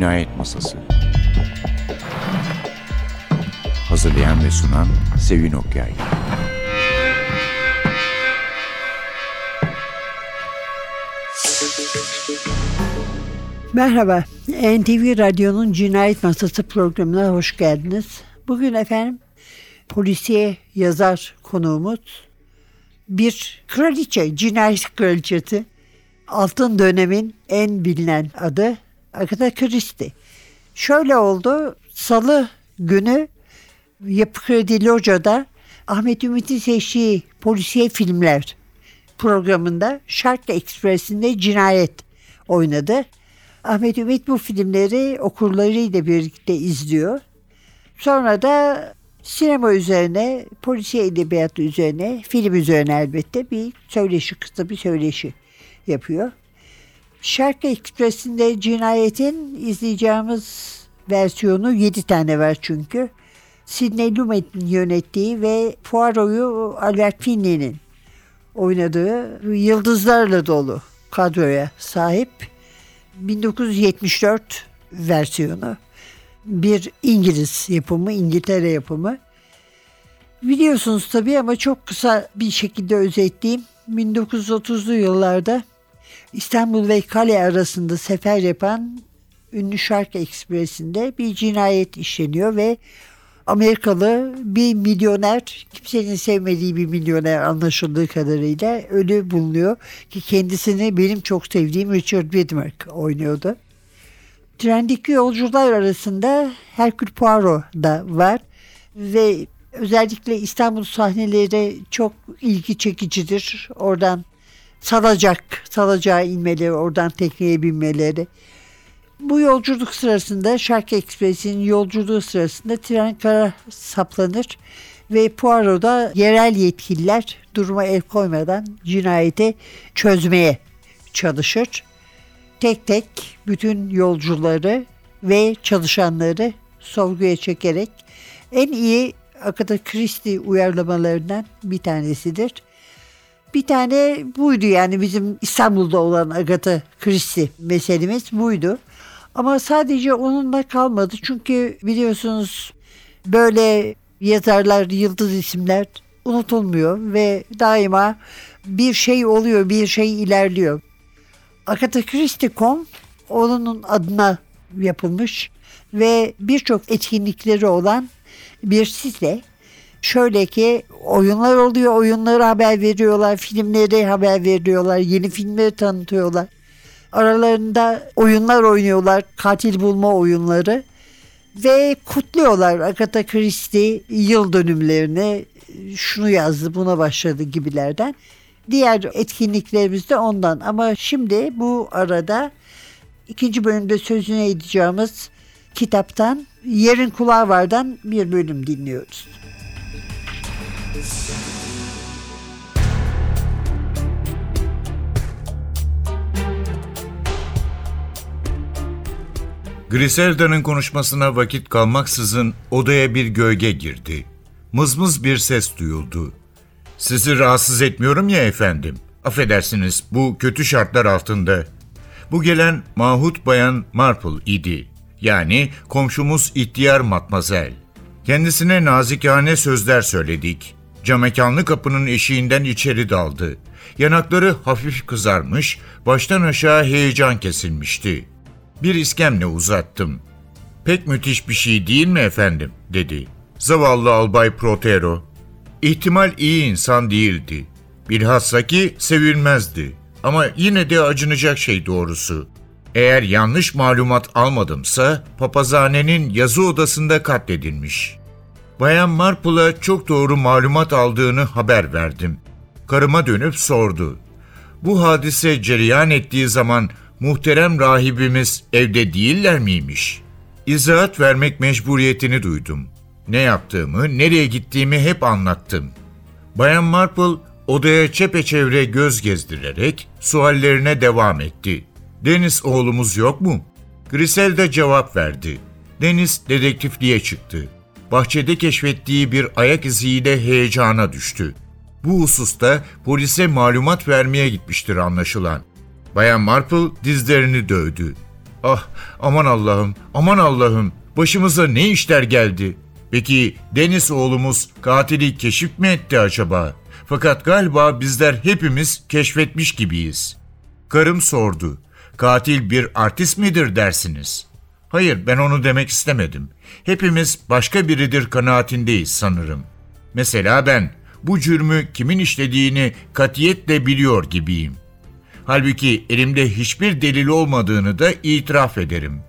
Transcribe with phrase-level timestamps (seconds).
[0.00, 0.78] Cinayet Masası
[3.88, 4.86] Hazırlayan ve sunan
[5.18, 5.92] Sevin Okyay
[13.72, 18.20] Merhaba, NTV Radyo'nun Cinayet Masası programına hoş geldiniz.
[18.48, 19.18] Bugün efendim
[19.88, 22.00] polisiye yazar konuğumuz
[23.08, 25.64] bir kraliçe, cinayet kraliçesi.
[26.28, 28.78] Altın dönemin en bilinen adı
[29.14, 30.12] Agatha Christie.
[30.74, 33.28] Şöyle oldu, salı günü
[34.06, 35.46] Yapı Kredi Loca'da
[35.86, 38.56] Ahmet Ümit'in seçtiği polisiye filmler
[39.18, 41.92] programında Şark Ekspresi'nde cinayet
[42.48, 43.04] oynadı.
[43.64, 47.20] Ahmet Ümit bu filmleri okurlarıyla birlikte izliyor.
[47.98, 55.34] Sonra da sinema üzerine, polisiye edebiyatı üzerine, film üzerine elbette bir söyleşi, kısa bir söyleşi
[55.86, 56.32] yapıyor.
[57.22, 60.76] Şarkı Ekspresi'nde cinayetin izleyeceğimiz
[61.10, 63.08] versiyonu 7 tane var çünkü.
[63.66, 67.76] Sidney Lumet'in yönettiği ve Poirot'u Albert Finney'nin
[68.54, 72.30] oynadığı yıldızlarla dolu kadroya sahip
[73.14, 75.76] 1974 versiyonu.
[76.44, 79.18] Bir İngiliz yapımı, İngiltere yapımı.
[80.42, 83.64] Biliyorsunuz tabii ama çok kısa bir şekilde özetleyeyim.
[83.90, 85.62] 1930'lu yıllarda
[86.32, 89.00] İstanbul ve Kale arasında sefer yapan
[89.52, 92.76] ünlü Şark Ekspresi'nde bir cinayet işleniyor ve
[93.46, 99.76] Amerikalı bir milyoner, kimsenin sevmediği bir milyoner anlaşıldığı kadarıyla ölü bulunuyor.
[100.10, 103.56] Ki kendisini benim çok sevdiğim Richard Widmark oynuyordu.
[104.58, 108.40] Trendeki yolcular arasında Hercule Poirot da var
[108.96, 113.68] ve özellikle İstanbul sahneleri çok ilgi çekicidir.
[113.76, 114.24] Oradan
[114.80, 118.26] salacak, salacağı inmeleri, oradan tekneye binmeleri.
[119.20, 124.58] Bu yolculuk sırasında Şark Ekspresi'nin yolculuğu sırasında tren kara saplanır
[125.10, 129.54] ve Poirot'da yerel yetkililer duruma el koymadan cinayeti
[129.94, 130.58] çözmeye
[131.12, 131.84] çalışır.
[132.60, 133.06] Tek tek
[133.46, 134.84] bütün yolcuları
[135.22, 137.90] ve çalışanları sorguya çekerek
[138.52, 142.52] en iyi Agatha Christie uyarlamalarından bir tanesidir.
[143.54, 148.78] Bir tane buydu yani bizim İstanbul'da olan Agatha Christie meselemiz buydu.
[149.34, 151.16] Ama sadece onunla kalmadı.
[151.22, 152.72] Çünkü biliyorsunuz
[153.26, 155.86] böyle yazarlar, yıldız isimler
[156.24, 158.16] unutulmuyor ve daima
[158.66, 160.80] bir şey oluyor, bir şey ilerliyor.
[161.66, 162.86] Agatha Christie.com
[163.28, 164.38] onun adına
[164.78, 165.50] yapılmış
[165.94, 168.08] ve birçok etkinlikleri olan
[168.64, 169.40] bir site.
[170.02, 176.46] Şöyle ki oyunlar oluyor, oyunları haber veriyorlar, filmleri haber veriyorlar, yeni filmleri tanıtıyorlar.
[177.12, 180.82] Aralarında oyunlar oynuyorlar, katil bulma oyunları
[181.56, 185.44] ve kutluyorlar Agatha Christie yıl dönümlerini
[185.96, 188.14] şunu yazdı buna başladı gibilerden.
[188.70, 192.50] Diğer etkinliklerimiz de ondan ama şimdi bu arada
[193.28, 195.30] ikinci bölümde sözüne edeceğimiz
[195.74, 199.28] kitaptan Yerin Kulağı Var'dan bir bölüm dinliyoruz.
[209.90, 214.24] Griselda'nın konuşmasına vakit kalmaksızın odaya bir gölge girdi.
[214.72, 216.32] Mızmız bir ses duyuldu.
[216.98, 218.96] Sizi rahatsız etmiyorum ya efendim.
[219.24, 221.64] Affedersiniz bu kötü şartlar altında.
[222.30, 224.88] Bu gelen Mahut Bayan Marple idi.
[225.20, 227.72] Yani komşumuz ihtiyar matmazel.
[228.24, 230.74] Kendisine nazikane sözler söyledik.
[231.04, 233.56] Camekanlı kapının eşiğinden içeri daldı.
[233.98, 238.28] Yanakları hafif kızarmış, baştan aşağı heyecan kesilmişti.
[238.82, 240.20] Bir iskemle uzattım.
[240.84, 243.26] Pek müthiş bir şey değil mi efendim, dedi.
[243.58, 245.24] Zavallı albay Protero.
[245.82, 247.66] İhtimal iyi insan değildi.
[248.08, 249.96] Bilhassa ki sevilmezdi.
[250.22, 252.48] Ama yine de acınacak şey doğrusu.
[252.94, 258.16] Eğer yanlış malumat almadımsa papazhanenin yazı odasında katledilmiş.
[258.80, 262.38] Bayan Marple'a çok doğru malumat aldığını haber verdim.
[262.86, 264.18] Karıma dönüp sordu.
[264.82, 270.22] Bu hadise cereyan ettiği zaman muhterem rahibimiz evde değiller miymiş?
[270.66, 272.88] İzahat vermek mecburiyetini duydum.
[273.28, 275.90] Ne yaptığımı, nereye gittiğimi hep anlattım.
[276.54, 281.84] Bayan Marple odaya çepeçevre göz gezdirerek suallerine devam etti.
[282.24, 283.64] Deniz oğlumuz yok mu?
[284.10, 285.58] Griselda cevap verdi.
[286.00, 287.68] Deniz dedektifliğe çıktı.
[288.12, 291.54] Bahçede keşfettiği bir ayak iziyle heyecana düştü.
[292.04, 295.62] Bu hususta polise malumat vermeye gitmiştir anlaşılan.
[296.14, 298.14] Bayan Marple dizlerini dövdü.
[298.62, 298.86] Ah
[299.20, 300.92] aman Allah'ım, aman Allah'ım.
[301.16, 302.76] Başımıza ne işler geldi?
[303.10, 306.74] Peki Deniz oğlumuz katili keşif mi etti acaba?
[307.06, 310.36] Fakat galiba bizler hepimiz keşfetmiş gibiyiz.
[310.88, 311.78] Karım sordu.
[312.16, 314.46] Katil bir artist midir dersiniz?
[314.88, 316.50] Hayır ben onu demek istemedim.
[316.84, 319.62] Hepimiz başka biridir kanaatindeyiz sanırım.
[320.14, 320.92] Mesela ben
[321.22, 324.76] bu cürmü kimin işlediğini katiyetle biliyor gibiyim.
[325.50, 329.20] Halbuki elimde hiçbir delil olmadığını da itiraf ederim.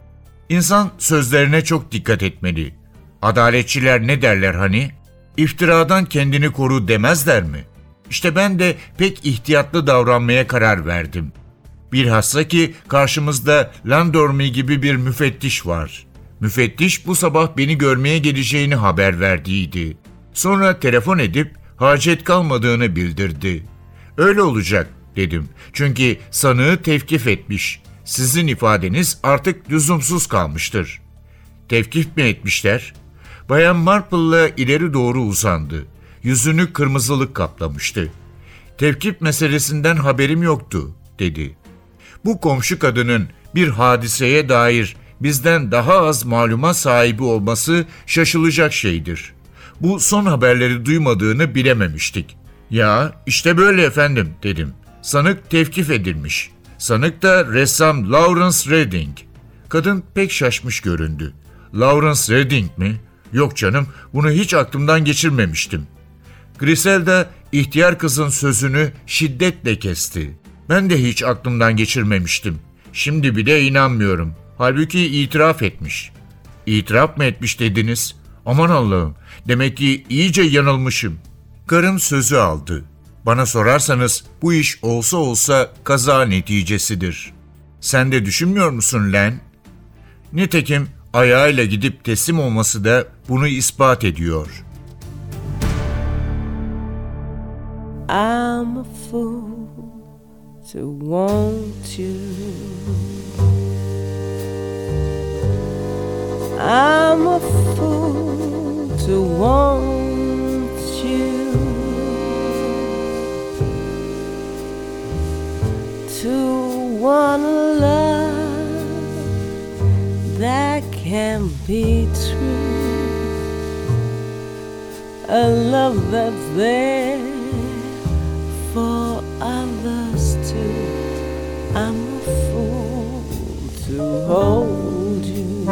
[0.50, 2.74] İnsan sözlerine çok dikkat etmeli.
[3.22, 4.92] Adaletçiler ne derler hani?
[5.38, 7.66] İftiradan kendini koru demezler mi?
[8.10, 11.32] İşte ben de pek ihtiyatlı davranmaya karar verdim.
[11.94, 16.06] Bilhassa ki karşımızda Landormi gibi bir müfettiş var.
[16.40, 19.98] Müfettiş bu sabah beni görmeye geleceğini haber verdiydi.
[20.34, 23.66] Sonra telefon edip hacet kalmadığını bildirdi.
[24.18, 25.50] Öyle olacak dedim.
[25.74, 27.82] Çünkü sanığı tevkif etmiş.
[28.06, 31.02] Sizin ifadeniz artık lüzumsuz kalmıştır.
[31.70, 32.94] Tevkif mi etmişler?
[33.50, 35.86] Bayan Marple'la ileri doğru uzandı.
[36.24, 38.12] Yüzünü kırmızılık kaplamıştı.
[38.78, 41.56] Tevkif meselesinden haberim yoktu, dedi.
[42.26, 49.34] Bu komşu kadının bir hadiseye dair bizden daha az maluma sahibi olması şaşılacak şeydir.
[49.82, 52.38] Bu son haberleri duymadığını bilememiştik.
[52.70, 54.74] Ya işte böyle efendim dedim.
[55.02, 56.52] Sanık tevkif edilmiş.
[56.78, 59.18] Sanık da ressam Lawrence Redding.
[59.70, 61.34] Kadın pek şaşmış göründü.
[61.76, 63.02] Lawrence Redding mi?
[63.34, 65.88] Yok canım bunu hiç aklımdan geçirmemiştim.
[66.60, 70.38] Griselda ihtiyar kızın sözünü şiddetle kesti.
[70.70, 72.60] Ben de hiç aklımdan geçirmemiştim.
[72.94, 74.36] Şimdi bile inanmıyorum.
[74.58, 76.12] Halbuki itiraf etmiş.
[76.66, 78.16] İtiraf mı etmiş dediniz?
[78.46, 79.16] Aman Allah'ım.
[79.48, 81.20] Demek ki iyice yanılmışım.
[81.68, 82.84] Karım sözü aldı.
[83.26, 87.34] Bana sorarsanız bu iş olsa olsa kaza neticesidir.
[87.82, 89.40] Sen de düşünmüyor musun Len?
[90.34, 94.64] Nitekim ayağıyla gidip teslim olması da bunu ispat ediyor.
[98.10, 99.42] I'm a fool
[100.72, 102.16] to want you.
[106.60, 107.40] I'm a
[107.76, 111.31] fool to want you.
[117.04, 118.38] A love
[120.38, 123.18] that can be true.
[125.28, 127.20] A love that's there
[128.72, 131.74] for others too.
[131.74, 132.20] I'm a
[132.52, 133.24] fool
[133.88, 135.66] to hold you.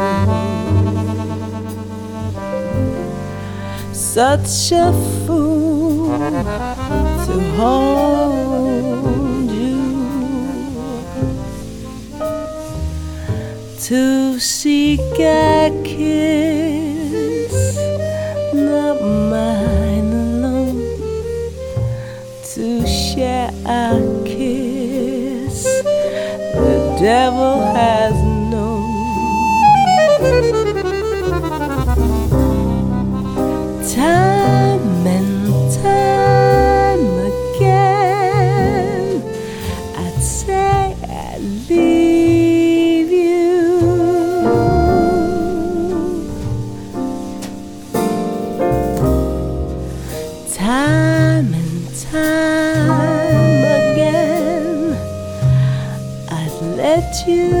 [3.94, 4.92] Such a
[5.26, 6.18] fool
[7.26, 8.69] to hold
[13.90, 17.52] To seek a kiss,
[18.54, 20.78] not mine alone.
[22.54, 25.64] To share a kiss.
[26.54, 28.14] The devil has
[57.26, 57.59] you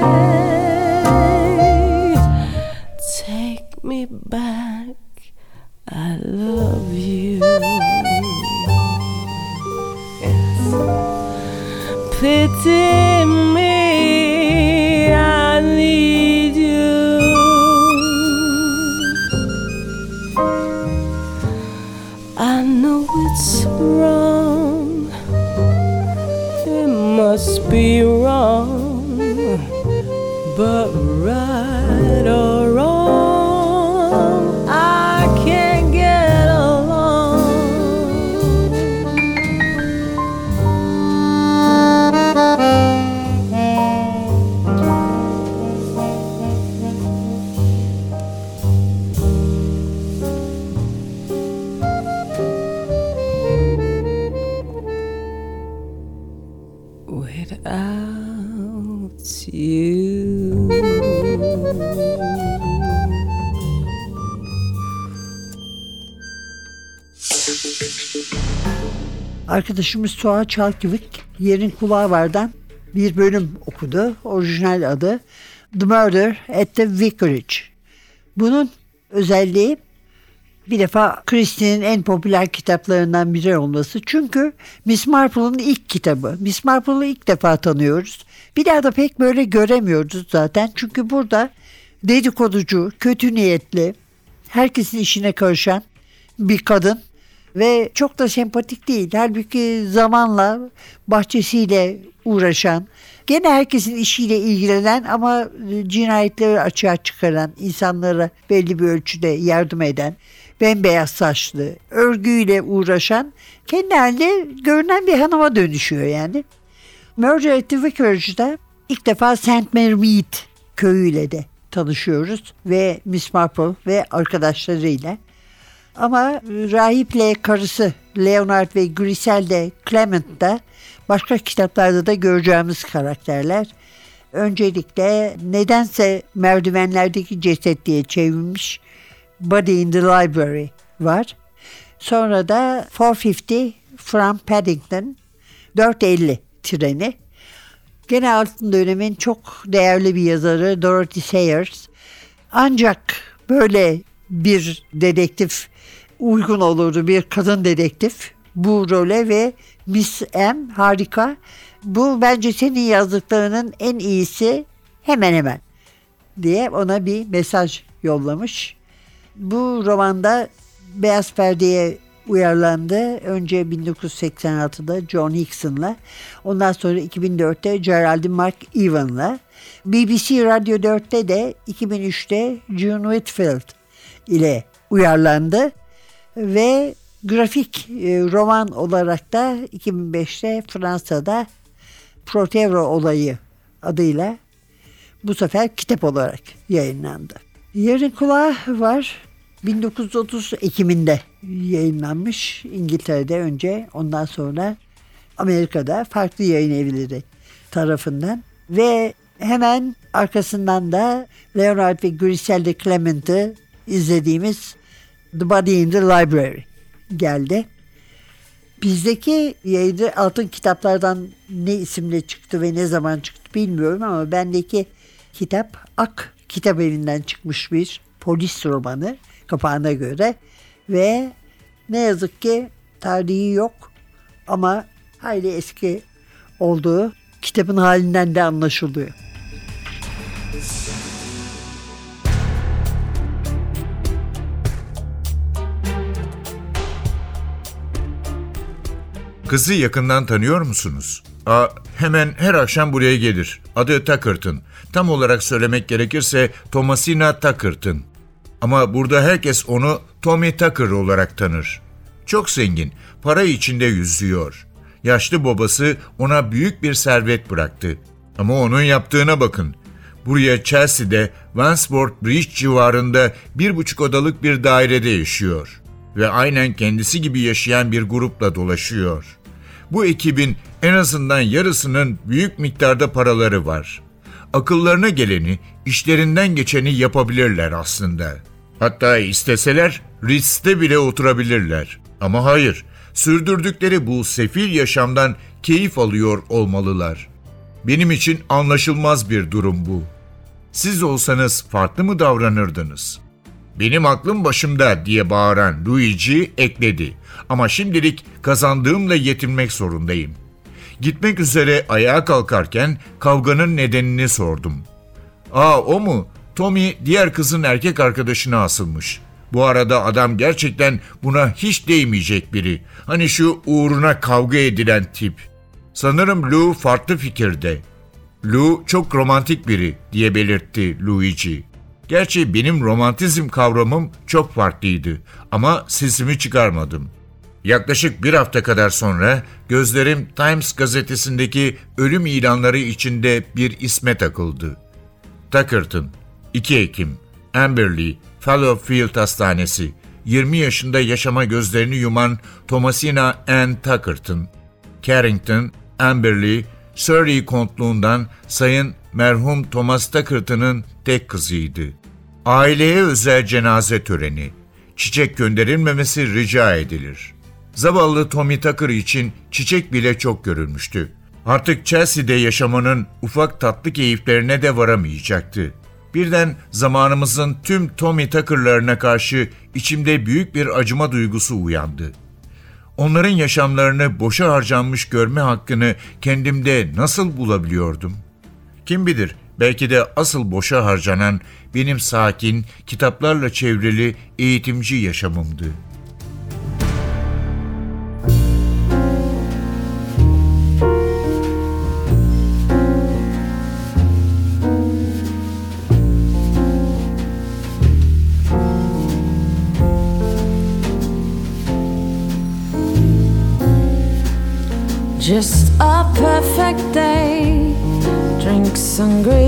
[0.00, 0.57] said
[69.68, 71.02] Arkadaşımız Suha Çalkıvık
[71.38, 72.50] Yerin Kulağı Var'dan
[72.94, 74.16] bir bölüm okudu.
[74.24, 75.20] Orijinal adı
[75.80, 77.54] The Murder at the Vicarage.
[78.36, 78.70] Bunun
[79.10, 79.76] özelliği
[80.66, 84.00] bir defa Christie'nin en popüler kitaplarından biri olması.
[84.06, 84.52] Çünkü
[84.84, 86.36] Miss Marple'ın ilk kitabı.
[86.40, 88.24] Miss Marple'ı ilk defa tanıyoruz.
[88.56, 90.70] Bir daha da pek böyle göremiyoruz zaten.
[90.74, 91.50] Çünkü burada
[92.04, 93.94] dedikoducu, kötü niyetli,
[94.48, 95.82] herkesin işine karışan
[96.38, 97.00] bir kadın
[97.58, 99.10] ve çok da sempatik değil.
[99.14, 100.70] Halbuki zamanla
[101.08, 102.86] bahçesiyle uğraşan,
[103.26, 105.48] gene herkesin işiyle ilgilenen ama
[105.86, 110.16] cinayetleri açığa çıkaran, insanlara belli bir ölçüde yardım eden,
[110.60, 113.32] bembeyaz saçlı, örgüyle uğraşan,
[113.66, 116.44] kendi halinde görünen bir hanıma dönüşüyor yani.
[117.16, 119.74] Murder at the Vicarage'da ilk defa St.
[119.74, 120.22] Mary
[120.76, 125.18] köyüyle de tanışıyoruz ve Miss Marple ve arkadaşlarıyla.
[125.98, 130.60] Ama rahiple karısı Leonard ve Griselda Clement de
[131.08, 133.66] başka kitaplarda da göreceğimiz karakterler.
[134.32, 138.80] Öncelikle nedense merdivenlerdeki ceset diye çevrilmiş
[139.40, 140.66] Body in the Library
[141.00, 141.36] var.
[141.98, 145.16] Sonra da 450 from Paddington
[145.76, 147.14] 450 treni.
[148.08, 151.88] Gene altın dönemin çok değerli bir yazarı Dorothy Sayers.
[152.52, 153.00] Ancak
[153.48, 154.00] böyle
[154.30, 155.68] bir dedektif
[156.20, 159.52] uygun olurdu bir kadın dedektif bu role ve
[159.86, 161.36] Miss M harika.
[161.84, 164.64] Bu bence senin yazdıklarının en iyisi
[165.02, 165.60] hemen hemen
[166.42, 168.76] diye ona bir mesaj yollamış.
[169.36, 170.48] Bu romanda
[170.94, 171.98] Beyaz Perde'ye
[172.28, 173.16] uyarlandı.
[173.16, 175.96] Önce 1986'da John Hickson'la,
[176.44, 179.38] ondan sonra 2004'te Geraldine Mark Evan'la,
[179.84, 183.74] BBC Radyo 4'te de 2003'te June Whitfield
[184.26, 185.72] ile uyarlandı
[186.38, 191.46] ve grafik e, roman olarak da 2005'te Fransa'da
[192.26, 193.38] Protevro olayı
[193.82, 194.36] adıyla
[195.24, 197.34] bu sefer kitap olarak yayınlandı.
[197.74, 199.22] Yarın Kulağı var.
[199.64, 204.76] 1930 Ekim'inde yayınlanmış İngiltere'de önce ondan sonra
[205.36, 207.22] Amerika'da farklı yayın evleri
[207.70, 211.26] tarafından ve hemen arkasından da
[211.56, 213.54] Leonard ve Griselda Clement'i
[213.86, 214.76] izlediğimiz
[215.32, 216.64] The Body in the Library
[217.16, 217.66] geldi.
[218.82, 224.86] Bizdeki yayını altın kitaplardan ne isimle çıktı ve ne zaman çıktı bilmiyorum ama bendeki
[225.32, 229.16] kitap Ak Kitap Evi'nden çıkmış bir polis romanı
[229.46, 230.34] kapağına göre
[230.88, 231.32] ve
[231.88, 232.68] ne yazık ki
[233.00, 233.92] tarihi yok
[234.46, 234.84] ama
[235.18, 236.02] hayli eski
[236.60, 239.10] olduğu kitabın halinden de anlaşılıyor.
[249.48, 251.22] Kızı yakından tanıyor musunuz?
[251.46, 253.60] Aa, hemen her akşam buraya gelir.
[253.76, 254.60] Adı Tuckerton.
[254.92, 258.02] Tam olarak söylemek gerekirse Thomasina Tuckerton.
[258.60, 261.80] Ama burada herkes onu Tommy Tucker olarak tanır.
[262.26, 264.66] Çok zengin, para içinde yüzüyor.
[265.04, 267.98] Yaşlı babası ona büyük bir servet bıraktı.
[268.38, 269.74] Ama onun yaptığına bakın.
[270.26, 275.80] Buraya Chelsea'de Wandsworth Bridge civarında bir buçuk odalık bir dairede yaşıyor.
[276.16, 279.37] Ve aynen kendisi gibi yaşayan bir grupla dolaşıyor.
[279.92, 284.02] Bu ekibin en azından yarısının büyük miktarda paraları var.
[284.52, 288.36] Akıllarına geleni, işlerinden geçeni yapabilirler aslında.
[288.78, 292.00] Hatta isteseler Ritz'te bile oturabilirler.
[292.20, 297.28] Ama hayır, sürdürdükleri bu sefil yaşamdan keyif alıyor olmalılar.
[297.84, 300.02] Benim için anlaşılmaz bir durum bu.
[300.72, 303.20] Siz olsanız farklı mı davranırdınız?
[303.80, 307.14] Benim aklım başımda diye bağıran Luigi ekledi.
[307.48, 310.32] Ama şimdilik kazandığımla yetinmek zorundayım.
[311.00, 314.74] Gitmek üzere ayağa kalkarken kavganın nedenini sordum.
[315.52, 316.28] Aa o mu?
[316.54, 319.20] Tommy diğer kızın erkek arkadaşına asılmış.
[319.52, 322.82] Bu arada adam gerçekten buna hiç değmeyecek biri.
[323.06, 325.34] Hani şu uğruna kavga edilen tip.
[325.94, 327.80] Sanırım Lou farklı fikirde.
[328.44, 331.64] Lou çok romantik biri diye belirtti Luigi.
[332.08, 335.20] Gerçi benim romantizm kavramım çok farklıydı
[335.52, 337.10] ama sesimi çıkarmadım.
[337.64, 344.76] Yaklaşık bir hafta kadar sonra gözlerim Times gazetesindeki ölüm ilanları içinde bir isme takıldı.
[345.50, 346.10] Tuckerton,
[346.54, 347.18] 2 Ekim,
[347.54, 349.92] Amberley, Fallowfield Hastanesi,
[350.24, 352.38] 20 yaşında yaşama gözlerini yuman
[352.68, 354.48] Thomasina Ann Tuckerton,
[355.02, 361.82] Carrington, Amberley, Surrey kontluğundan Sayın merhum Thomas Tuckerton'ın tek kızıydı.
[362.44, 364.50] Aileye özel cenaze töreni,
[364.96, 367.34] çiçek gönderilmemesi rica edilir.
[367.74, 371.12] Zavallı Tommy Tucker için çiçek bile çok görülmüştü.
[371.46, 375.74] Artık Chelsea'de yaşamanın ufak tatlı keyiflerine de varamayacaktı.
[376.14, 382.12] Birden zamanımızın tüm Tommy Tucker'larına karşı içimde büyük bir acıma duygusu uyandı.
[382.96, 388.16] Onların yaşamlarını boşa harcanmış görme hakkını kendimde nasıl bulabiliyordum?
[388.86, 391.40] Kim bilir belki de asıl boşa harcanan
[391.74, 395.64] benim sakin, kitaplarla çevrili eğitimci yaşamımdı.
[415.20, 417.74] Just a perfect day.
[418.40, 418.78] Drink
[419.24, 419.47] the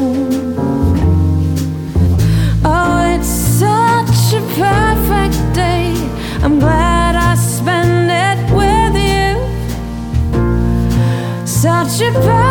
[12.01, 12.50] Such a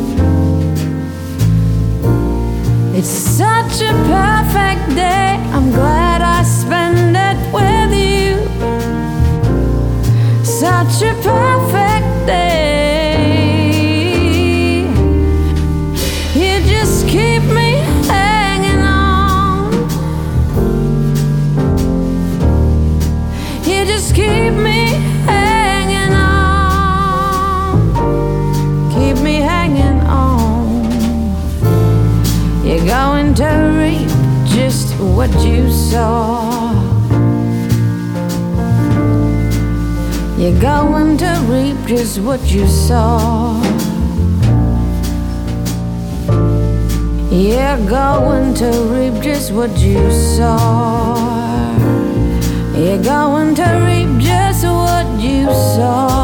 [2.93, 5.39] It's such a perfect day.
[5.53, 8.35] I'm glad I spend it with you.
[10.43, 11.60] Such a perfect
[35.21, 36.49] what you sow.
[40.35, 43.61] You're going to reap just what you sow.
[47.29, 50.55] You're going to reap just what you sow.
[52.75, 56.20] You're going to reap just what you sow.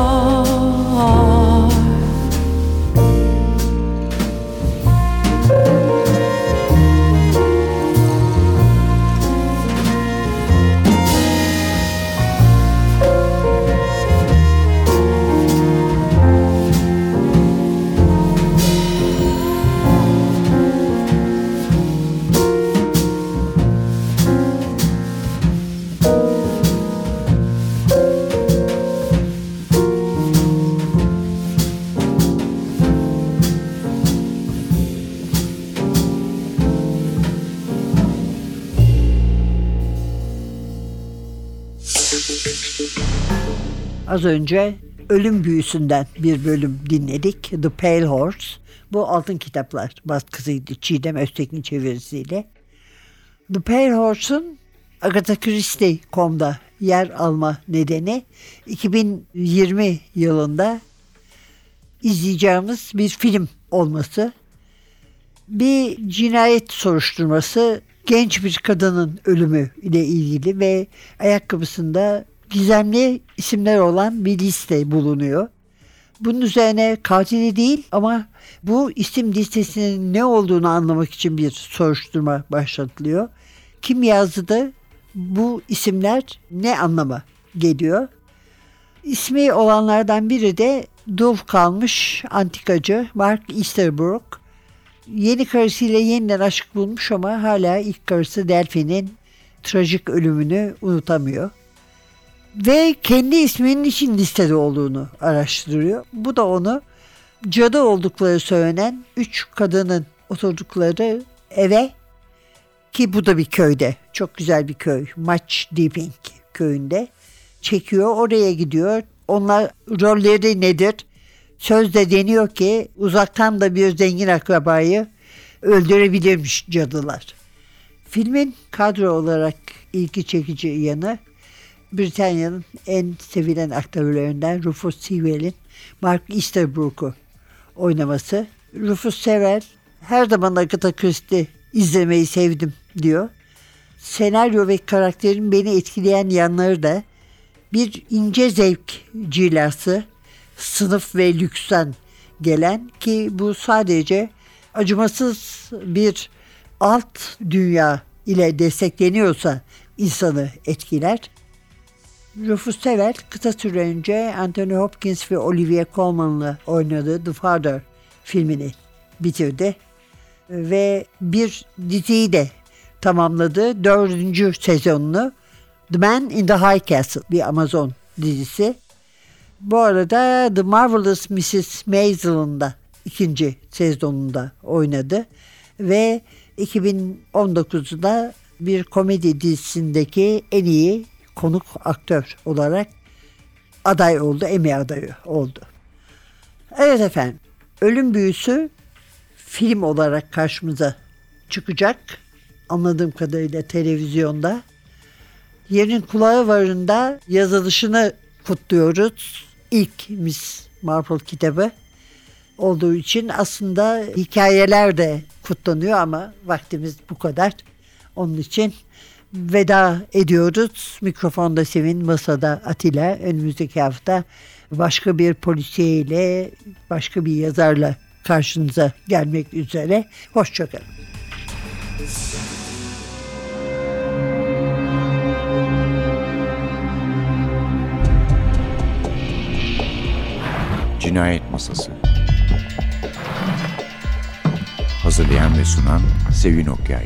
[44.08, 44.76] Az önce
[45.10, 47.44] Ölüm Büyüsü'nden bir bölüm dinledik.
[47.44, 48.48] The Pale Horse.
[48.92, 50.76] Bu Altın Kitaplar baskısıydı.
[50.76, 52.48] Çiğdem Öztekin çevirisiyle.
[53.54, 54.58] The Pale Horse'un
[55.02, 58.24] Agatha Christie.com'da yer alma nedeni
[58.66, 60.82] 2020 yılında
[62.04, 64.34] izleyeceğimiz bir film olması.
[65.48, 70.88] Bir cinayet soruşturması genç bir kadının ölümü ile ilgili ve
[71.20, 75.48] ayakkabısında gizemli isimler olan bir liste bulunuyor.
[76.20, 78.28] Bunun üzerine katili değil ama
[78.64, 83.30] bu isim listesinin ne olduğunu anlamak için bir soruşturma başlatılıyor.
[83.82, 84.72] Kim yazdı da
[85.16, 87.24] bu isimler ne anlama
[87.58, 88.08] geliyor?
[89.04, 94.42] İsmi olanlardan biri de dul kalmış antikacı Mark Easterbrook.
[95.08, 99.14] Yeni karısıyla yeniden aşk bulmuş ama hala ilk karısı Delphi'nin
[99.64, 101.50] trajik ölümünü unutamıyor.
[102.66, 106.06] Ve kendi isminin için listede olduğunu araştırıyor.
[106.14, 106.82] Bu da onu
[107.50, 111.90] cadı oldukları söylenen üç kadının oturdukları eve
[112.92, 113.96] ki bu da bir köyde.
[114.14, 115.06] Çok güzel bir köy.
[115.16, 116.14] Much Deeping
[116.54, 117.08] köyünde.
[117.62, 119.04] Çekiyor oraya gidiyor.
[119.28, 120.96] Onlar rolleri nedir?
[121.58, 125.08] Sözde deniyor ki uzaktan da bir zengin akrabayı
[125.62, 127.26] öldürebilirmiş cadılar.
[128.10, 129.56] Filmin kadro olarak
[129.94, 131.18] ilgi çekici yanı
[131.94, 135.54] Britanya'nın en sevilen aktörlerinden Rufus Sewell'in
[136.02, 137.14] Mark Easterbrook'u
[137.76, 138.48] oynaması.
[138.80, 139.62] Rufus Sewell
[140.02, 143.30] her zaman Agatha Christie izlemeyi sevdim diyor.
[144.00, 147.04] Senaryo ve karakterin beni etkileyen yanları da
[147.74, 148.94] bir ince zevk
[149.30, 150.04] cilası,
[150.58, 151.96] sınıf ve lüksten
[152.42, 154.30] gelen ki bu sadece
[154.74, 156.30] acımasız bir
[156.80, 157.20] alt
[157.50, 159.62] dünya ile destekleniyorsa
[159.98, 161.20] insanı etkiler.
[162.46, 167.82] Rufus Sewell kısa süre önce Anthony Hopkins ve Olivia Colman'la oynadığı The Father
[168.24, 168.72] filmini
[169.20, 169.76] bitirdi.
[170.50, 172.52] Ve bir diziyi de
[173.02, 173.84] tamamladı.
[173.84, 175.32] Dördüncü sezonunu
[175.94, 178.76] The Man in the High Castle bir Amazon dizisi.
[179.62, 181.88] Bu arada The Marvelous Mrs.
[181.88, 182.74] Maisel'ın da
[183.06, 185.26] ikinci sezonunda oynadı.
[185.80, 186.22] Ve
[186.58, 191.06] 2019'da bir komedi dizisindeki en iyi
[191.38, 192.88] konuk aktör olarak
[193.86, 195.60] aday oldu, Emmy adayı oldu.
[196.78, 197.40] Evet efendim,
[197.82, 198.70] Ölüm Büyüsü
[199.36, 200.96] film olarak karşımıza
[201.50, 201.98] çıkacak.
[202.70, 204.62] Anladığım kadarıyla televizyonda.
[205.70, 209.46] Yerin kulağı varında yazılışını kutluyoruz.
[209.72, 211.72] İlk Miss Marple kitabı
[212.58, 217.54] olduğu için aslında hikayeler de kutlanıyor ama vaktimiz bu kadar.
[218.16, 218.74] Onun için
[219.34, 221.00] veda ediyoruz.
[221.02, 223.18] Mikrofonda Sevin, masada Atilla.
[223.24, 224.24] Önümüzdeki hafta
[224.72, 226.52] başka bir polisiye ile
[226.90, 230.06] başka bir yazarla karşınıza gelmek üzere.
[230.34, 230.86] Hoşçakalın.
[241.00, 241.92] Cinayet Masası
[245.04, 246.02] Hazırlayan ve sunan
[246.34, 247.06] Sevin Okyay